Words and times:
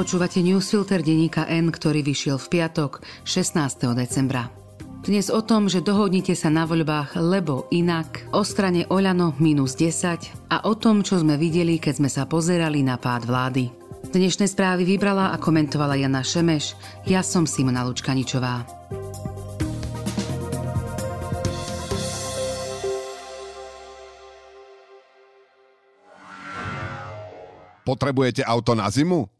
Počúvate 0.00 0.40
newsfilter 0.40 1.04
denníka 1.04 1.44
N, 1.44 1.68
ktorý 1.68 2.00
vyšiel 2.00 2.40
v 2.40 2.48
piatok 2.56 3.04
16. 3.28 3.84
decembra. 3.92 4.48
Dnes 5.04 5.28
o 5.28 5.44
tom, 5.44 5.68
že 5.68 5.84
dohodnite 5.84 6.32
sa 6.32 6.48
na 6.48 6.64
voľbách, 6.64 7.20
lebo 7.20 7.68
inak, 7.68 8.24
o 8.32 8.40
strane 8.40 8.88
Oľano 8.88 9.36
minus 9.36 9.76
10 9.76 10.48
a 10.48 10.64
o 10.64 10.72
tom, 10.72 11.04
čo 11.04 11.20
sme 11.20 11.36
videli, 11.36 11.76
keď 11.76 12.00
sme 12.00 12.08
sa 12.08 12.24
pozerali 12.24 12.80
na 12.80 12.96
pád 12.96 13.28
vlády. 13.28 13.68
Dnešné 14.08 14.48
správy 14.48 14.88
vybrala 14.88 15.36
a 15.36 15.36
komentovala 15.36 16.00
Jana 16.00 16.24
Šemeš, 16.24 16.80
ja 17.04 17.20
som 17.20 17.44
Simona 17.44 17.84
Lučkaničová. 17.84 18.64
Potrebujete 27.84 28.40
auto 28.48 28.72
na 28.72 28.88
zimu? 28.88 29.39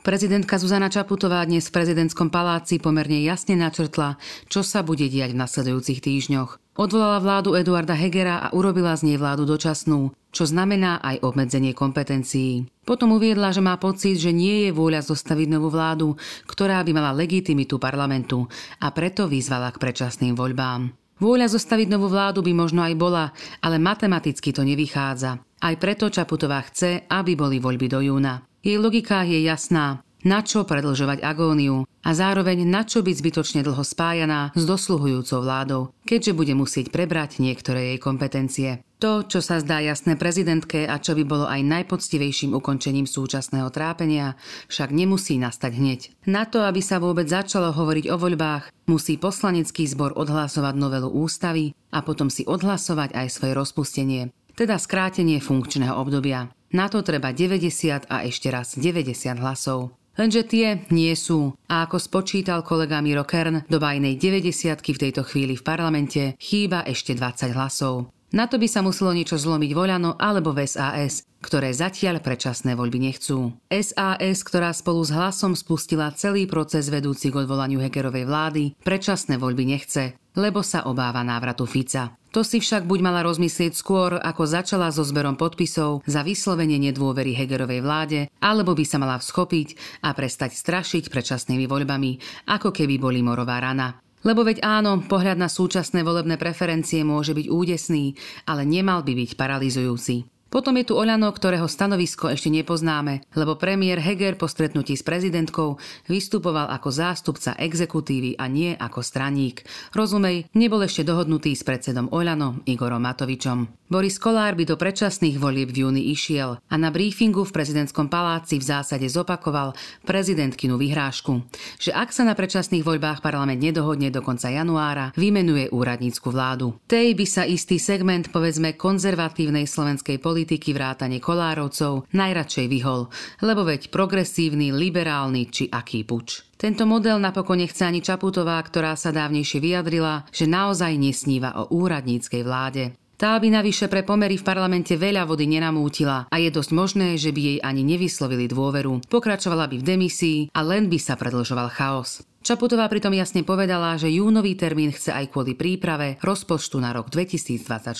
Prezidentka 0.00 0.56
Zuzana 0.56 0.88
Čaputová 0.88 1.44
dnes 1.44 1.68
v 1.68 1.76
prezidentskom 1.76 2.32
paláci 2.32 2.80
pomerne 2.80 3.20
jasne 3.20 3.52
načrtla, 3.52 4.16
čo 4.48 4.64
sa 4.64 4.80
bude 4.80 5.04
diať 5.12 5.36
v 5.36 5.40
nasledujúcich 5.44 6.00
týždňoch. 6.00 6.56
Odvolala 6.80 7.20
vládu 7.20 7.52
Eduarda 7.52 7.92
Hegera 7.92 8.40
a 8.40 8.48
urobila 8.56 8.96
z 8.96 9.12
nej 9.12 9.20
vládu 9.20 9.44
dočasnú, 9.44 10.16
čo 10.32 10.48
znamená 10.48 11.04
aj 11.04 11.20
obmedzenie 11.20 11.76
kompetencií. 11.76 12.64
Potom 12.88 13.12
uviedla, 13.12 13.52
že 13.52 13.60
má 13.60 13.76
pocit, 13.76 14.16
že 14.16 14.32
nie 14.32 14.64
je 14.64 14.70
vôľa 14.72 15.04
zostaviť 15.04 15.52
novú 15.52 15.68
vládu, 15.68 16.16
ktorá 16.48 16.80
by 16.80 16.96
mala 16.96 17.12
legitimitu 17.12 17.76
parlamentu 17.76 18.48
a 18.80 18.88
preto 18.96 19.28
vyzvala 19.28 19.68
k 19.68 19.84
predčasným 19.84 20.32
voľbám. 20.32 20.96
Vôľa 21.20 21.52
zostaviť 21.52 21.92
novú 21.92 22.08
vládu 22.08 22.40
by 22.40 22.56
možno 22.56 22.80
aj 22.80 22.96
bola, 22.96 23.36
ale 23.60 23.76
matematicky 23.76 24.56
to 24.56 24.64
nevychádza. 24.64 25.36
Aj 25.60 25.74
preto 25.76 26.08
Čaputová 26.08 26.64
chce, 26.64 27.04
aby 27.04 27.36
boli 27.36 27.60
voľby 27.60 27.84
do 27.92 28.00
júna. 28.00 28.40
Jej 28.60 28.76
logika 28.76 29.24
je 29.24 29.40
jasná. 29.40 30.04
Na 30.20 30.44
čo 30.44 30.68
predlžovať 30.68 31.24
agóniu 31.24 31.88
a 32.04 32.10
zároveň 32.12 32.68
na 32.68 32.84
čo 32.84 33.00
byť 33.00 33.16
zbytočne 33.16 33.60
dlho 33.64 33.80
spájaná 33.80 34.52
s 34.52 34.68
dosluhujúcou 34.68 35.40
vládou, 35.40 35.96
keďže 36.04 36.36
bude 36.36 36.52
musieť 36.52 36.92
prebrať 36.92 37.40
niektoré 37.40 37.96
jej 37.96 37.98
kompetencie. 38.04 38.84
To, 39.00 39.24
čo 39.24 39.40
sa 39.40 39.64
zdá 39.64 39.80
jasné 39.80 40.20
prezidentke 40.20 40.84
a 40.84 41.00
čo 41.00 41.16
by 41.16 41.24
bolo 41.24 41.48
aj 41.48 41.64
najpoctivejším 41.64 42.52
ukončením 42.52 43.08
súčasného 43.08 43.72
trápenia, 43.72 44.36
však 44.68 44.92
nemusí 44.92 45.40
nastať 45.40 45.72
hneď. 45.72 46.00
Na 46.28 46.44
to, 46.44 46.68
aby 46.68 46.84
sa 46.84 47.00
vôbec 47.00 47.24
začalo 47.24 47.72
hovoriť 47.72 48.12
o 48.12 48.20
voľbách, 48.20 48.68
musí 48.92 49.16
poslanecký 49.16 49.88
zbor 49.88 50.12
odhlasovať 50.20 50.76
novelu 50.76 51.08
ústavy 51.08 51.72
a 51.96 52.04
potom 52.04 52.28
si 52.28 52.44
odhlasovať 52.44 53.16
aj 53.16 53.26
svoje 53.32 53.56
rozpustenie, 53.56 54.36
teda 54.52 54.76
skrátenie 54.76 55.40
funkčného 55.40 55.96
obdobia. 55.96 56.52
Na 56.70 56.86
to 56.86 57.02
treba 57.02 57.34
90 57.34 58.06
a 58.06 58.16
ešte 58.22 58.46
raz 58.46 58.78
90 58.78 59.42
hlasov. 59.42 59.98
Lenže 60.14 60.46
tie 60.46 60.86
nie 60.94 61.14
sú. 61.18 61.54
A 61.66 61.86
ako 61.86 61.98
spočítal 61.98 62.62
kolega 62.62 63.02
Miro 63.02 63.26
Kern, 63.26 63.66
do 63.66 63.78
bajnej 63.82 64.14
90 64.14 64.78
v 64.78 65.02
tejto 65.02 65.22
chvíli 65.26 65.58
v 65.58 65.66
parlamente 65.66 66.22
chýba 66.38 66.86
ešte 66.86 67.16
20 67.18 67.56
hlasov. 67.56 68.14
Na 68.30 68.46
to 68.46 68.62
by 68.62 68.70
sa 68.70 68.78
muselo 68.78 69.10
niečo 69.10 69.34
zlomiť 69.34 69.74
voľano 69.74 70.14
alebo 70.14 70.54
v 70.54 70.62
SAS, 70.70 71.26
ktoré 71.42 71.74
zatiaľ 71.74 72.22
predčasné 72.22 72.78
voľby 72.78 73.10
nechcú. 73.10 73.58
SAS, 73.66 74.46
ktorá 74.46 74.70
spolu 74.70 75.02
s 75.02 75.10
hlasom 75.10 75.58
spustila 75.58 76.14
celý 76.14 76.46
proces 76.46 76.86
vedúci 76.94 77.34
k 77.34 77.42
odvolaniu 77.42 77.82
Hegerovej 77.82 78.30
vlády, 78.30 78.78
predčasné 78.86 79.34
voľby 79.34 79.74
nechce, 79.74 80.14
lebo 80.38 80.62
sa 80.62 80.86
obáva 80.86 81.26
návratu 81.26 81.66
Fica. 81.66 82.14
To 82.30 82.46
si 82.46 82.62
však 82.62 82.86
buď 82.86 83.02
mala 83.02 83.26
rozmyslieť 83.26 83.74
skôr, 83.74 84.14
ako 84.14 84.46
začala 84.46 84.94
so 84.94 85.02
zberom 85.02 85.34
podpisov 85.34 86.06
za 86.06 86.22
vyslovenie 86.22 86.78
nedôvery 86.78 87.34
Hegerovej 87.34 87.82
vláde, 87.82 88.20
alebo 88.38 88.78
by 88.78 88.86
sa 88.86 89.02
mala 89.02 89.18
vschopiť 89.18 89.74
a 90.06 90.14
prestať 90.14 90.54
strašiť 90.54 91.10
predčasnými 91.10 91.66
voľbami, 91.66 92.10
ako 92.46 92.70
keby 92.70 93.02
boli 93.02 93.26
morová 93.26 93.58
rana. 93.58 93.98
Lebo 94.20 94.44
veď 94.44 94.60
áno, 94.60 95.00
pohľad 95.00 95.40
na 95.40 95.48
súčasné 95.48 96.04
volebné 96.04 96.36
preferencie 96.36 97.00
môže 97.00 97.32
byť 97.32 97.46
údesný, 97.48 98.12
ale 98.44 98.68
nemal 98.68 99.00
by 99.00 99.16
byť 99.16 99.30
paralizujúci. 99.36 100.28
Potom 100.50 100.74
je 100.82 100.84
tu 100.90 100.98
Oľano, 100.98 101.30
ktorého 101.30 101.70
stanovisko 101.70 102.26
ešte 102.26 102.50
nepoznáme, 102.50 103.22
lebo 103.38 103.54
premiér 103.54 104.02
Heger 104.02 104.34
po 104.34 104.50
stretnutí 104.50 104.98
s 104.98 105.06
prezidentkou 105.06 105.78
vystupoval 106.10 106.74
ako 106.74 106.90
zástupca 106.90 107.54
exekutívy 107.54 108.34
a 108.34 108.50
nie 108.50 108.74
ako 108.74 108.98
straník. 108.98 109.62
Rozumej, 109.94 110.50
nebol 110.58 110.82
ešte 110.82 111.06
dohodnutý 111.06 111.54
s 111.54 111.62
predsedom 111.62 112.10
Oľano 112.10 112.66
Igorom 112.66 112.98
Matovičom. 112.98 113.79
Boris 113.90 114.22
Kolár 114.22 114.54
by 114.54 114.70
do 114.70 114.78
predčasných 114.78 115.42
volieb 115.42 115.74
v 115.74 115.82
júni 115.82 116.14
išiel 116.14 116.62
a 116.62 116.74
na 116.78 116.94
briefingu 116.94 117.42
v 117.42 117.50
prezidentskom 117.50 118.06
paláci 118.06 118.62
v 118.62 118.62
zásade 118.62 119.02
zopakoval 119.10 119.74
prezidentkinu 120.06 120.78
vyhrážku, 120.78 121.42
že 121.74 121.90
ak 121.90 122.14
sa 122.14 122.22
na 122.22 122.38
predčasných 122.38 122.86
voľbách 122.86 123.18
parlament 123.18 123.58
nedohodne 123.58 124.14
do 124.14 124.22
konca 124.22 124.46
januára, 124.46 125.10
vymenuje 125.18 125.74
úradnícku 125.74 126.30
vládu. 126.30 126.78
Tej 126.86 127.18
by 127.18 127.26
sa 127.26 127.42
istý 127.42 127.82
segment, 127.82 128.30
povedzme, 128.30 128.78
konzervatívnej 128.78 129.66
slovenskej 129.66 130.22
politiky 130.22 130.70
vrátane 130.70 131.18
Kolárovcov 131.18 132.06
najradšej 132.14 132.70
vyhol, 132.70 133.10
lebo 133.42 133.66
veď 133.66 133.90
progresívny, 133.90 134.70
liberálny 134.70 135.50
či 135.50 135.66
aký 135.66 136.06
puč. 136.06 136.46
Tento 136.60 136.86
model 136.86 137.18
napokon 137.18 137.58
nechce 137.58 137.88
ani 137.88 138.04
Čaputová, 138.04 138.60
ktorá 138.62 138.92
sa 138.92 139.10
dávnejšie 139.10 139.58
vyjadrila, 139.64 140.28
že 140.28 140.46
naozaj 140.46 140.92
nesníva 140.94 141.56
o 141.56 141.72
úradníckej 141.72 142.42
vláde. 142.46 142.99
Tá 143.20 143.36
by 143.36 143.52
navyše 143.52 143.92
pre 143.92 144.00
pomery 144.00 144.40
v 144.40 144.48
parlamente 144.48 144.96
veľa 144.96 145.28
vody 145.28 145.44
nenamútila 145.44 146.24
a 146.32 146.36
je 146.40 146.48
dosť 146.48 146.72
možné, 146.72 147.20
že 147.20 147.36
by 147.36 147.40
jej 147.52 147.58
ani 147.60 147.84
nevyslovili 147.84 148.48
dôveru. 148.48 149.04
Pokračovala 149.12 149.68
by 149.68 149.76
v 149.76 149.84
demisii 149.84 150.38
a 150.56 150.64
len 150.64 150.88
by 150.88 150.96
sa 150.96 151.20
predlžoval 151.20 151.68
chaos. 151.68 152.24
Čaputová 152.40 152.88
pritom 152.88 153.12
jasne 153.12 153.44
povedala, 153.44 154.00
že 154.00 154.08
júnový 154.08 154.56
termín 154.56 154.88
chce 154.88 155.12
aj 155.12 155.36
kvôli 155.36 155.52
príprave 155.52 156.16
rozpočtu 156.24 156.80
na 156.80 156.96
rok 156.96 157.12
2024. 157.12 157.92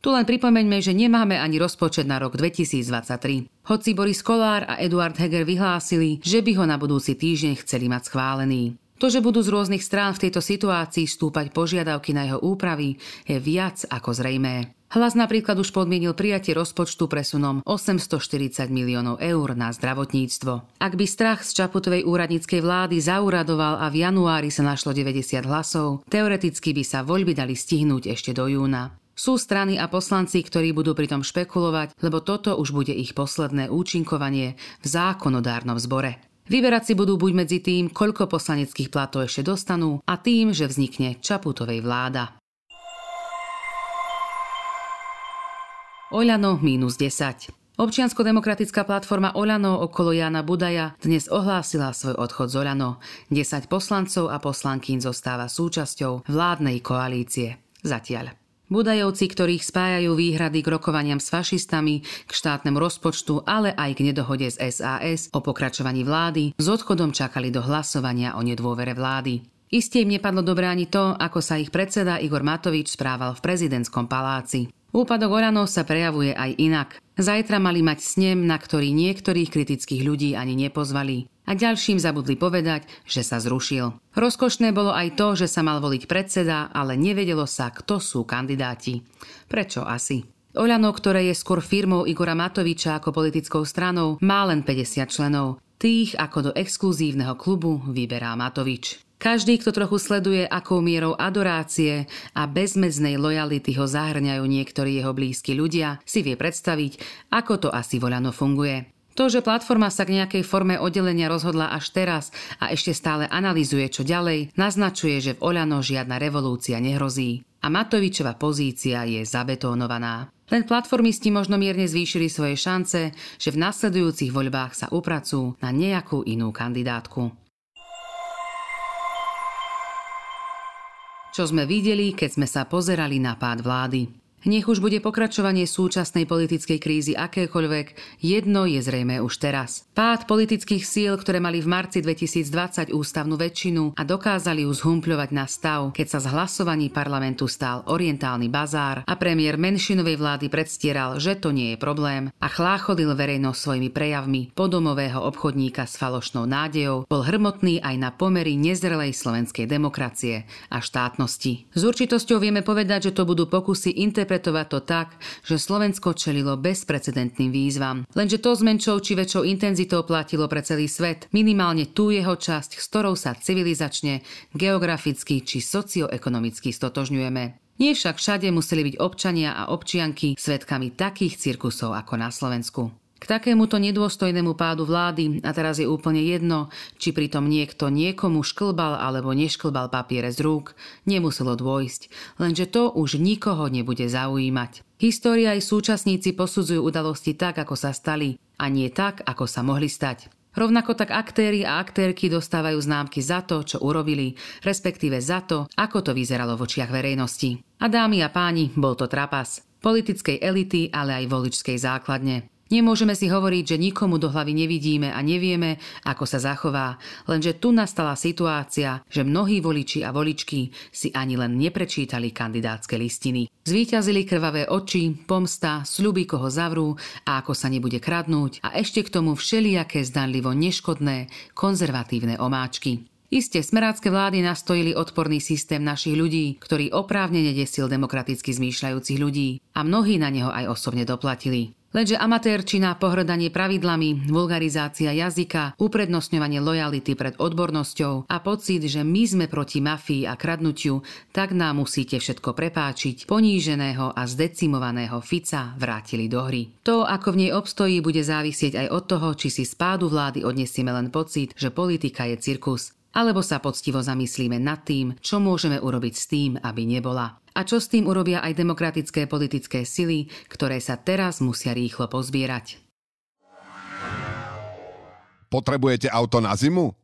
Tu 0.00 0.08
len 0.08 0.24
pripomeňme, 0.24 0.80
že 0.80 0.96
nemáme 0.96 1.36
ani 1.36 1.60
rozpočet 1.60 2.08
na 2.08 2.16
rok 2.16 2.32
2023. 2.32 3.68
Hoci 3.68 3.90
Boris 3.92 4.24
Kolár 4.24 4.64
a 4.64 4.80
Eduard 4.80 5.16
Heger 5.20 5.44
vyhlásili, 5.44 6.24
že 6.24 6.40
by 6.40 6.56
ho 6.56 6.64
na 6.64 6.80
budúci 6.80 7.12
týždeň 7.12 7.60
chceli 7.60 7.92
mať 7.92 8.08
schválený. 8.08 8.80
To, 9.04 9.12
že 9.12 9.20
budú 9.20 9.44
z 9.44 9.52
rôznych 9.52 9.84
strán 9.84 10.16
v 10.16 10.24
tejto 10.24 10.40
situácii 10.40 11.04
stúpať 11.04 11.52
požiadavky 11.52 12.16
na 12.16 12.24
jeho 12.24 12.40
úpravy, 12.40 12.96
je 13.28 13.36
viac 13.36 13.84
ako 13.92 14.16
zrejmé. 14.16 14.72
Hlas 14.96 15.12
napríklad 15.12 15.60
už 15.60 15.76
podmienil 15.76 16.16
prijatie 16.16 16.56
rozpočtu 16.56 17.04
presunom 17.04 17.60
840 17.68 18.64
miliónov 18.72 19.20
eur 19.20 19.52
na 19.52 19.68
zdravotníctvo. 19.76 20.80
Ak 20.80 20.96
by 20.96 21.04
strach 21.04 21.44
z 21.44 21.52
Čaputovej 21.52 22.08
úradníckej 22.08 22.64
vlády 22.64 22.96
zauradoval 22.96 23.76
a 23.76 23.92
v 23.92 24.08
januári 24.08 24.48
sa 24.48 24.64
našlo 24.64 24.96
90 24.96 25.36
hlasov, 25.44 26.00
teoreticky 26.08 26.72
by 26.72 26.80
sa 26.80 27.04
voľby 27.04 27.36
dali 27.36 27.52
stihnúť 27.52 28.08
ešte 28.08 28.32
do 28.32 28.48
júna. 28.48 28.96
Sú 29.12 29.36
strany 29.36 29.76
a 29.76 29.84
poslanci, 29.84 30.40
ktorí 30.40 30.72
budú 30.72 30.96
pritom 30.96 31.20
špekulovať, 31.20 32.00
lebo 32.00 32.24
toto 32.24 32.56
už 32.56 32.72
bude 32.72 32.96
ich 32.96 33.12
posledné 33.12 33.68
účinkovanie 33.68 34.56
v 34.80 34.86
zákonodárnom 34.88 35.76
zbore. 35.76 36.24
Vyberať 36.44 36.92
si 36.92 36.92
budú 36.92 37.16
buď 37.16 37.32
medzi 37.32 37.58
tým, 37.64 37.88
koľko 37.88 38.28
poslaneckých 38.28 38.92
platov 38.92 39.24
ešte 39.24 39.48
dostanú 39.48 40.04
a 40.04 40.20
tým, 40.20 40.52
že 40.52 40.68
vznikne 40.68 41.16
Čaputovej 41.16 41.80
vláda. 41.80 42.36
Oľano 46.12 46.60
minus 46.60 47.00
10. 47.00 47.80
Občiansko-demokratická 47.80 48.86
platforma 48.86 49.34
Oľano 49.34 49.82
okolo 49.82 50.14
Jana 50.14 50.46
Budaja 50.46 50.94
dnes 51.02 51.26
ohlásila 51.26 51.90
svoj 51.90 52.20
odchod 52.20 52.52
z 52.52 52.60
Oľano. 52.60 53.02
10 53.32 53.66
poslancov 53.66 54.30
a 54.30 54.36
poslankyň 54.38 55.00
zostáva 55.00 55.50
súčasťou 55.50 56.28
vládnej 56.28 56.78
koalície. 56.84 57.58
Zatiaľ. 57.82 58.43
Budajovci, 58.74 59.30
ktorých 59.30 59.62
spájajú 59.62 60.18
výhrady 60.18 60.58
k 60.58 60.74
rokovaniam 60.74 61.22
s 61.22 61.30
fašistami, 61.30 62.02
k 62.02 62.30
štátnemu 62.34 62.74
rozpočtu, 62.82 63.46
ale 63.46 63.70
aj 63.70 63.94
k 63.94 64.10
nedohode 64.10 64.50
z 64.50 64.58
SAS 64.74 65.30
o 65.30 65.38
pokračovaní 65.38 66.02
vlády, 66.02 66.58
s 66.58 66.66
odchodom 66.66 67.14
čakali 67.14 67.54
do 67.54 67.62
hlasovania 67.62 68.34
o 68.34 68.42
nedôvere 68.42 68.90
vlády. 68.98 69.46
Isté 69.70 70.02
im 70.02 70.18
nepadlo 70.18 70.42
dobre 70.42 70.66
ani 70.66 70.90
to, 70.90 71.14
ako 71.14 71.38
sa 71.38 71.54
ich 71.54 71.70
predseda 71.70 72.18
Igor 72.18 72.42
Matovič 72.42 72.90
správal 72.90 73.38
v 73.38 73.42
prezidentskom 73.46 74.10
paláci. 74.10 74.73
Úpadok 74.94 75.42
Olano 75.42 75.66
sa 75.66 75.82
prejavuje 75.82 76.30
aj 76.30 76.54
inak. 76.54 77.02
Zajtra 77.18 77.58
mali 77.58 77.82
mať 77.82 77.98
snem, 77.98 78.46
na 78.46 78.54
ktorý 78.54 78.94
niektorých 78.94 79.50
kritických 79.50 80.06
ľudí 80.06 80.38
ani 80.38 80.54
nepozvali. 80.54 81.26
A 81.50 81.58
ďalším 81.58 81.98
zabudli 81.98 82.38
povedať, 82.38 82.86
že 83.02 83.26
sa 83.26 83.42
zrušil. 83.42 83.90
Rozkošné 84.14 84.70
bolo 84.70 84.94
aj 84.94 85.18
to, 85.18 85.34
že 85.34 85.50
sa 85.50 85.66
mal 85.66 85.82
voliť 85.82 86.06
predseda, 86.06 86.70
ale 86.70 86.94
nevedelo 86.94 87.42
sa, 87.42 87.74
kto 87.74 87.98
sú 87.98 88.22
kandidáti. 88.22 89.02
Prečo 89.50 89.82
asi? 89.82 90.22
Oľano, 90.54 90.94
ktoré 90.94 91.26
je 91.26 91.34
skôr 91.34 91.58
firmou 91.58 92.06
Igora 92.06 92.38
Matoviča 92.38 93.02
ako 93.02 93.10
politickou 93.10 93.66
stranou, 93.66 94.22
má 94.22 94.46
len 94.46 94.62
50 94.62 95.10
členov. 95.10 95.58
Tých 95.74 96.14
ako 96.14 96.38
do 96.48 96.52
exkluzívneho 96.54 97.34
klubu 97.34 97.82
vyberá 97.90 98.38
Matovič. 98.38 99.03
Každý, 99.24 99.56
kto 99.56 99.72
trochu 99.72 99.96
sleduje, 99.96 100.44
akou 100.44 100.84
mierou 100.84 101.16
adorácie 101.16 102.04
a 102.36 102.44
bezmedznej 102.44 103.16
lojality 103.16 103.72
ho 103.80 103.88
zahrňajú 103.88 104.44
niektorí 104.44 105.00
jeho 105.00 105.16
blízki 105.16 105.56
ľudia, 105.56 106.04
si 106.04 106.20
vie 106.20 106.36
predstaviť, 106.36 107.00
ako 107.32 107.52
to 107.56 107.68
asi 107.72 107.96
voľano 107.96 108.36
funguje. 108.36 108.84
To, 109.16 109.32
že 109.32 109.40
platforma 109.40 109.88
sa 109.88 110.04
k 110.04 110.20
nejakej 110.20 110.44
forme 110.44 110.76
oddelenia 110.76 111.32
rozhodla 111.32 111.72
až 111.72 111.88
teraz 111.96 112.36
a 112.60 112.68
ešte 112.68 112.92
stále 112.92 113.24
analizuje, 113.24 113.88
čo 113.88 114.04
ďalej, 114.04 114.52
naznačuje, 114.60 115.16
že 115.24 115.32
v 115.40 115.42
Oľano 115.54 115.80
žiadna 115.80 116.20
revolúcia 116.20 116.76
nehrozí 116.76 117.48
a 117.64 117.72
Matovičova 117.72 118.36
pozícia 118.36 119.08
je 119.08 119.24
zabetónovaná. 119.24 120.28
Len 120.52 120.68
platformisti 120.68 121.32
možno 121.32 121.56
mierne 121.56 121.88
zvýšili 121.88 122.28
svoje 122.28 122.60
šance, 122.60 123.16
že 123.40 123.48
v 123.48 123.56
nasledujúcich 123.56 124.28
voľbách 124.28 124.76
sa 124.76 124.86
upracujú 124.92 125.64
na 125.64 125.72
nejakú 125.72 126.28
inú 126.28 126.52
kandidátku. 126.52 127.43
Čo 131.34 131.50
sme 131.50 131.66
videli, 131.66 132.14
keď 132.14 132.30
sme 132.38 132.46
sa 132.46 132.62
pozerali 132.62 133.18
na 133.18 133.34
pád 133.34 133.58
vlády. 133.66 134.23
Nech 134.44 134.68
už 134.68 134.84
bude 134.84 135.00
pokračovanie 135.00 135.64
súčasnej 135.64 136.28
politickej 136.28 136.76
krízy 136.76 137.16
akékoľvek, 137.16 138.20
jedno 138.20 138.68
je 138.68 138.76
zrejme 138.84 139.24
už 139.24 139.40
teraz. 139.40 139.88
Pád 139.96 140.28
politických 140.28 140.84
síl, 140.84 141.16
ktoré 141.16 141.40
mali 141.40 141.64
v 141.64 141.72
marci 141.72 142.04
2020 142.04 142.92
ústavnú 142.92 143.40
väčšinu 143.40 143.96
a 143.96 144.04
dokázali 144.04 144.68
ju 144.68 144.72
zhumpľovať 144.76 145.30
na 145.32 145.48
stav, 145.48 145.96
keď 145.96 146.06
sa 146.12 146.18
z 146.20 146.28
hlasovaní 146.28 146.92
parlamentu 146.92 147.48
stál 147.48 147.88
orientálny 147.88 148.52
bazár 148.52 149.00
a 149.08 149.14
premiér 149.16 149.56
menšinovej 149.56 150.20
vlády 150.20 150.52
predstieral, 150.52 151.16
že 151.16 151.40
to 151.40 151.48
nie 151.48 151.72
je 151.72 151.78
problém 151.80 152.28
a 152.36 152.46
chláchodil 152.52 153.16
verejnosť 153.16 153.56
svojimi 153.56 153.88
prejavmi 153.88 154.52
podomového 154.52 155.24
obchodníka 155.24 155.88
s 155.88 155.96
falošnou 155.96 156.44
nádejou, 156.44 157.08
bol 157.08 157.24
hrmotný 157.24 157.80
aj 157.80 157.96
na 157.96 158.12
pomery 158.12 158.60
nezrelej 158.60 159.16
slovenskej 159.16 159.64
demokracie 159.64 160.44
a 160.68 160.84
štátnosti. 160.84 161.72
S 161.72 161.80
určitosťou 161.80 162.44
vieme 162.44 162.60
povedať, 162.60 163.08
že 163.08 163.16
to 163.16 163.24
budú 163.24 163.48
pokusy 163.48 163.88
interpretovať 164.04 164.33
interpretovať 164.34 164.66
to 164.66 164.80
tak, 164.82 165.08
že 165.46 165.62
Slovensko 165.62 166.18
čelilo 166.18 166.58
bezprecedentným 166.58 167.54
výzvam. 167.54 168.02
Lenže 168.18 168.42
to 168.42 168.58
s 168.58 168.66
menšou 168.66 168.98
či 168.98 169.14
väčšou 169.14 169.46
intenzitou 169.46 170.02
platilo 170.02 170.50
pre 170.50 170.66
celý 170.66 170.90
svet, 170.90 171.30
minimálne 171.30 171.86
tú 171.94 172.10
jeho 172.10 172.34
časť, 172.34 172.74
s 172.74 172.86
ktorou 172.90 173.14
sa 173.14 173.38
civilizačne, 173.38 174.26
geograficky 174.50 175.46
či 175.46 175.62
socioekonomicky 175.62 176.74
stotožňujeme. 176.74 177.44
Nie 177.78 177.94
však 177.94 178.18
všade 178.18 178.50
museli 178.50 178.90
byť 178.90 178.96
občania 178.98 179.54
a 179.54 179.70
občianky 179.70 180.34
svetkami 180.34 180.94
takých 180.94 181.38
cirkusov 181.38 181.94
ako 181.94 182.14
na 182.18 182.30
Slovensku. 182.34 183.03
K 183.24 183.40
takémuto 183.40 183.80
nedôstojnému 183.80 184.52
pádu 184.52 184.84
vlády, 184.84 185.40
a 185.40 185.56
teraz 185.56 185.80
je 185.80 185.88
úplne 185.88 186.20
jedno, 186.20 186.68
či 187.00 187.16
pritom 187.16 187.48
niekto 187.48 187.88
niekomu 187.88 188.44
šklbal 188.44 189.00
alebo 189.00 189.32
nešklbal 189.32 189.88
papiere 189.88 190.28
z 190.28 190.44
rúk, 190.44 190.76
nemuselo 191.08 191.56
dôjsť, 191.56 192.12
lenže 192.36 192.68
to 192.68 192.92
už 192.92 193.16
nikoho 193.16 193.72
nebude 193.72 194.04
zaujímať. 194.12 194.84
História 195.00 195.56
aj 195.56 195.64
súčasníci 195.64 196.36
posudzujú 196.36 196.84
udalosti 196.84 197.32
tak, 197.32 197.64
ako 197.64 197.72
sa 197.80 197.96
stali, 197.96 198.36
a 198.60 198.68
nie 198.68 198.92
tak, 198.92 199.24
ako 199.24 199.48
sa 199.48 199.64
mohli 199.64 199.88
stať. 199.88 200.28
Rovnako 200.52 200.92
tak 200.92 201.08
aktéry 201.08 201.64
a 201.64 201.80
aktérky 201.80 202.28
dostávajú 202.28 202.76
známky 202.76 203.24
za 203.24 203.40
to, 203.40 203.64
čo 203.64 203.80
urobili, 203.80 204.36
respektíve 204.60 205.16
za 205.24 205.40
to, 205.40 205.64
ako 205.80 206.04
to 206.04 206.12
vyzeralo 206.12 206.60
v 206.60 206.68
očiach 206.68 206.92
verejnosti. 206.92 207.56
A 207.80 207.88
dámy 207.88 208.20
a 208.20 208.28
páni, 208.28 208.68
bol 208.76 208.92
to 208.92 209.08
trapas. 209.08 209.64
Politickej 209.80 210.44
elity, 210.44 210.92
ale 210.92 211.24
aj 211.24 211.32
voličskej 211.32 211.80
základne. 211.80 212.53
Nemôžeme 212.72 213.12
si 213.12 213.28
hovoriť, 213.28 213.76
že 213.76 213.76
nikomu 213.76 214.16
do 214.16 214.32
hlavy 214.32 214.56
nevidíme 214.56 215.12
a 215.12 215.20
nevieme, 215.20 215.76
ako 216.08 216.24
sa 216.24 216.40
zachová, 216.40 216.96
lenže 217.28 217.60
tu 217.60 217.76
nastala 217.76 218.16
situácia, 218.16 219.04
že 219.12 219.20
mnohí 219.20 219.60
voliči 219.60 220.00
a 220.00 220.16
voličky 220.16 220.72
si 220.88 221.12
ani 221.12 221.36
len 221.36 221.60
neprečítali 221.60 222.32
kandidátske 222.32 222.96
listiny. 222.96 223.52
Zvíťazili 223.68 224.24
krvavé 224.24 224.64
oči, 224.64 225.12
pomsta, 225.28 225.84
sľuby, 225.84 226.24
koho 226.24 226.48
zavrú 226.48 226.96
a 227.28 227.44
ako 227.44 227.52
sa 227.52 227.68
nebude 227.68 228.00
kradnúť 228.00 228.64
a 228.64 228.80
ešte 228.80 229.04
k 229.04 229.12
tomu 229.12 229.36
všelijaké 229.36 230.00
zdanlivo 230.00 230.56
neškodné, 230.56 231.28
konzervatívne 231.52 232.40
omáčky. 232.40 233.04
Isté, 233.34 233.66
smerácké 233.66 234.14
vlády 234.14 234.46
nastojili 234.46 234.94
odporný 234.94 235.42
systém 235.42 235.82
našich 235.82 236.14
ľudí, 236.14 236.54
ktorý 236.60 236.94
oprávne 236.94 237.42
nedesil 237.42 237.90
demokraticky 237.90 238.54
zmýšľajúcich 238.54 239.18
ľudí 239.18 239.58
a 239.74 239.82
mnohí 239.82 240.22
na 240.22 240.30
neho 240.30 240.54
aj 240.54 240.70
osobne 240.70 241.02
doplatili. 241.02 241.74
Lenže 241.94 242.18
amatérčina, 242.18 242.98
pohrdanie 242.98 243.54
pravidlami, 243.54 244.26
vulgarizácia 244.26 245.14
jazyka, 245.14 245.78
uprednostňovanie 245.78 246.58
lojality 246.58 247.14
pred 247.14 247.38
odbornosťou 247.38 248.26
a 248.26 248.36
pocit, 248.42 248.82
že 248.90 249.06
my 249.06 249.22
sme 249.22 249.46
proti 249.46 249.78
mafii 249.78 250.26
a 250.26 250.34
kradnutiu, 250.34 251.06
tak 251.30 251.54
nám 251.54 251.86
musíte 251.86 252.18
všetko 252.18 252.50
prepáčiť, 252.50 253.30
poníženého 253.30 254.10
a 254.10 254.26
zdecimovaného 254.26 255.22
Fica 255.22 255.78
vrátili 255.78 256.26
do 256.26 256.42
hry. 256.42 256.66
To, 256.82 257.06
ako 257.06 257.30
v 257.30 257.46
nej 257.46 257.50
obstojí, 257.54 258.02
bude 258.02 258.26
závisieť 258.26 258.74
aj 258.74 258.86
od 258.90 259.04
toho, 259.06 259.28
či 259.38 259.54
si 259.54 259.62
spádu 259.62 260.10
vlády 260.10 260.42
odnesieme 260.42 260.90
len 260.90 261.14
pocit, 261.14 261.54
že 261.54 261.70
politika 261.70 262.26
je 262.26 262.42
cirkus, 262.42 262.90
alebo 263.14 263.40
sa 263.40 263.62
poctivo 263.62 264.02
zamyslíme 264.02 264.58
nad 264.58 264.82
tým, 264.82 265.14
čo 265.22 265.38
môžeme 265.38 265.78
urobiť 265.78 266.14
s 266.14 266.24
tým, 266.26 266.50
aby 266.58 266.82
nebola. 266.84 267.38
A 267.54 267.62
čo 267.62 267.78
s 267.78 267.86
tým 267.86 268.10
urobia 268.10 268.42
aj 268.42 268.58
demokratické 268.58 269.30
politické 269.30 269.86
sily, 269.86 270.26
ktoré 270.50 270.82
sa 270.82 270.98
teraz 270.98 271.38
musia 271.38 271.70
rýchlo 271.70 272.10
pozbierať? 272.10 272.82
Potrebujete 275.46 276.10
auto 276.10 276.42
na 276.42 276.50
zimu? 276.58 277.03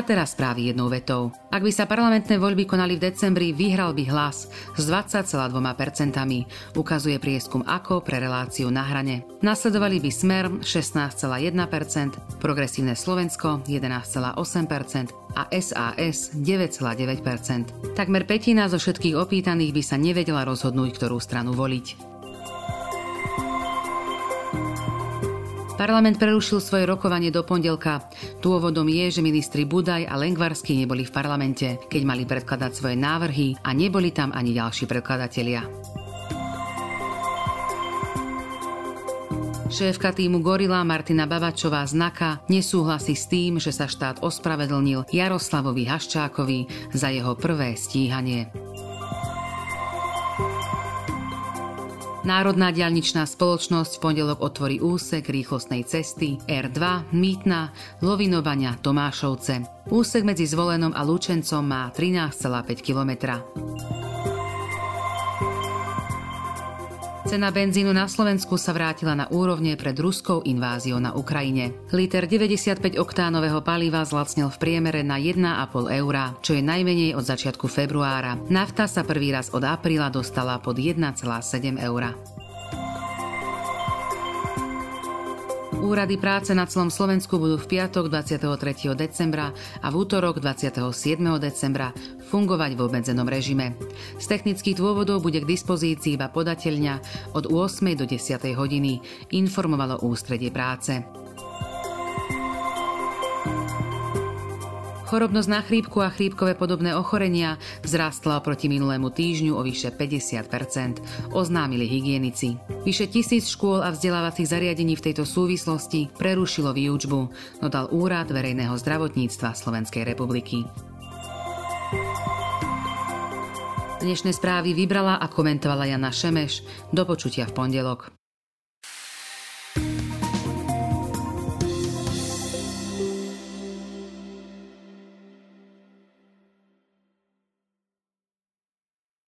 A 0.00 0.08
teraz 0.08 0.32
správy 0.32 0.72
jednou 0.72 0.88
vetou. 0.88 1.28
Ak 1.52 1.60
by 1.60 1.68
sa 1.68 1.84
parlamentné 1.84 2.40
voľby 2.40 2.64
konali 2.64 2.96
v 2.96 3.12
decembri, 3.12 3.52
vyhral 3.52 3.92
by 3.92 4.08
hlas 4.08 4.48
s 4.48 4.82
20,2%, 4.88 5.52
ukazuje 6.72 7.20
prieskum 7.20 7.60
AKO 7.68 8.00
pre 8.00 8.16
reláciu 8.16 8.72
na 8.72 8.80
hrane. 8.80 9.28
Nasledovali 9.44 10.00
by 10.00 10.08
Smer 10.08 10.48
16,1%, 10.64 12.40
Progresívne 12.40 12.96
Slovensko 12.96 13.60
11,8% 13.68 15.36
a 15.36 15.44
SAS 15.52 16.32
9,9%. 16.32 17.92
Takmer 17.92 18.24
petina 18.24 18.72
zo 18.72 18.80
všetkých 18.80 19.20
opýtaných 19.20 19.76
by 19.76 19.82
sa 19.84 20.00
nevedela 20.00 20.48
rozhodnúť, 20.48 20.96
ktorú 20.96 21.20
stranu 21.20 21.52
voliť. 21.52 22.19
Parlament 25.80 26.20
prerušil 26.20 26.60
svoje 26.60 26.84
rokovanie 26.84 27.32
do 27.32 27.40
pondelka. 27.40 28.04
Dôvodom 28.44 28.84
je, 28.84 29.16
že 29.16 29.24
ministri 29.24 29.64
Budaj 29.64 30.04
a 30.04 30.20
Lengvarsky 30.20 30.76
neboli 30.76 31.08
v 31.08 31.14
parlamente, 31.16 31.80
keď 31.88 32.02
mali 32.04 32.28
predkladať 32.28 32.76
svoje 32.76 33.00
návrhy 33.00 33.56
a 33.64 33.72
neboli 33.72 34.12
tam 34.12 34.28
ani 34.28 34.52
ďalší 34.52 34.84
predkladatelia. 34.84 35.64
Šéfka 39.72 40.12
týmu 40.12 40.44
Gorila 40.44 40.84
Martina 40.84 41.24
Babačová 41.24 41.86
z 41.88 41.96
NAKA 41.96 42.44
nesúhlasí 42.52 43.16
s 43.16 43.30
tým, 43.30 43.56
že 43.56 43.72
sa 43.72 43.88
štát 43.88 44.20
ospravedlnil 44.20 45.08
Jaroslavovi 45.08 45.88
Haščákovi 45.88 46.92
za 46.92 47.08
jeho 47.08 47.32
prvé 47.40 47.72
stíhanie. 47.78 48.52
Národná 52.20 52.68
diaľničná 52.68 53.24
spoločnosť 53.24 53.96
v 53.96 54.02
pondelok 54.04 54.44
otvorí 54.44 54.76
úsek 54.76 55.32
rýchlostnej 55.32 55.88
cesty 55.88 56.36
R2 56.44 57.08
Mýtna 57.16 57.72
Lovinovania 58.04 58.76
Tomášovce. 58.76 59.88
Úsek 59.88 60.28
medzi 60.28 60.44
Zvolenom 60.44 60.92
a 60.92 61.00
Lučencom 61.00 61.64
má 61.64 61.88
13,5 61.88 62.84
km. 62.84 63.40
Cena 67.30 67.54
benzínu 67.54 67.94
na 67.94 68.10
Slovensku 68.10 68.58
sa 68.58 68.74
vrátila 68.74 69.14
na 69.14 69.30
úrovne 69.30 69.78
pred 69.78 69.94
ruskou 69.94 70.42
inváziou 70.42 70.98
na 70.98 71.14
Ukrajine. 71.14 71.70
Liter 71.94 72.26
95 72.26 72.98
oktánového 72.98 73.62
paliva 73.62 74.02
zlacnil 74.02 74.50
v 74.50 74.58
priemere 74.58 75.06
na 75.06 75.14
1,5 75.14 75.94
eura, 75.94 76.34
čo 76.42 76.58
je 76.58 76.62
najmenej 76.66 77.14
od 77.14 77.22
začiatku 77.22 77.70
februára. 77.70 78.34
Nafta 78.50 78.90
sa 78.90 79.06
prvý 79.06 79.30
raz 79.30 79.46
od 79.54 79.62
apríla 79.62 80.10
dostala 80.10 80.58
pod 80.58 80.82
1,7 80.82 81.78
eura. 81.78 82.18
Úrady 85.80 86.20
práce 86.20 86.52
na 86.52 86.68
celom 86.68 86.92
Slovensku 86.92 87.40
budú 87.40 87.56
v 87.56 87.80
piatok 87.80 88.12
23. 88.12 88.92
decembra 88.92 89.48
a 89.80 89.88
v 89.88 89.94
útorok 89.96 90.36
27. 90.36 90.92
decembra 91.40 91.96
fungovať 92.28 92.76
v 92.76 92.80
obmedzenom 92.84 93.24
režime. 93.24 93.72
Z 94.20 94.28
technických 94.28 94.76
dôvodov 94.76 95.24
bude 95.24 95.40
k 95.40 95.48
dispozícii 95.48 96.20
iba 96.20 96.28
podateľňa 96.28 96.94
od 97.32 97.48
8. 97.48 97.96
do 97.96 98.04
10. 98.04 98.52
hodiny, 98.52 99.00
informovalo 99.32 100.04
Ústredie 100.04 100.52
práce. 100.52 101.00
Chorobnosť 105.10 105.50
na 105.50 105.58
chrípku 105.58 105.98
a 105.98 106.06
chrípkové 106.06 106.54
podobné 106.54 106.94
ochorenia 106.94 107.58
vzrástla 107.82 108.38
oproti 108.38 108.70
minulému 108.70 109.10
týždňu 109.10 109.58
o 109.58 109.62
vyše 109.66 109.90
50% 109.90 111.34
oznámili 111.34 111.82
hygienici. 111.82 112.54
Vyše 112.86 113.10
tisíc 113.10 113.50
škôl 113.50 113.82
a 113.82 113.90
vzdelávacích 113.90 114.46
zariadení 114.46 114.94
v 114.94 115.10
tejto 115.10 115.26
súvislosti 115.26 116.14
prerušilo 116.14 116.70
výučbu, 116.70 117.26
dodal 117.58 117.90
Úrad 117.90 118.30
verejného 118.30 118.78
zdravotníctva 118.78 119.50
Slovenskej 119.58 120.06
republiky. 120.06 120.62
Dnešné 123.98 124.30
správy 124.30 124.78
vybrala 124.78 125.18
a 125.18 125.26
komentovala 125.26 125.90
Jana 125.90 126.14
Šemeš. 126.14 126.62
Do 126.94 127.02
počutia 127.02 127.50
v 127.50 127.58
pondelok. 127.58 128.19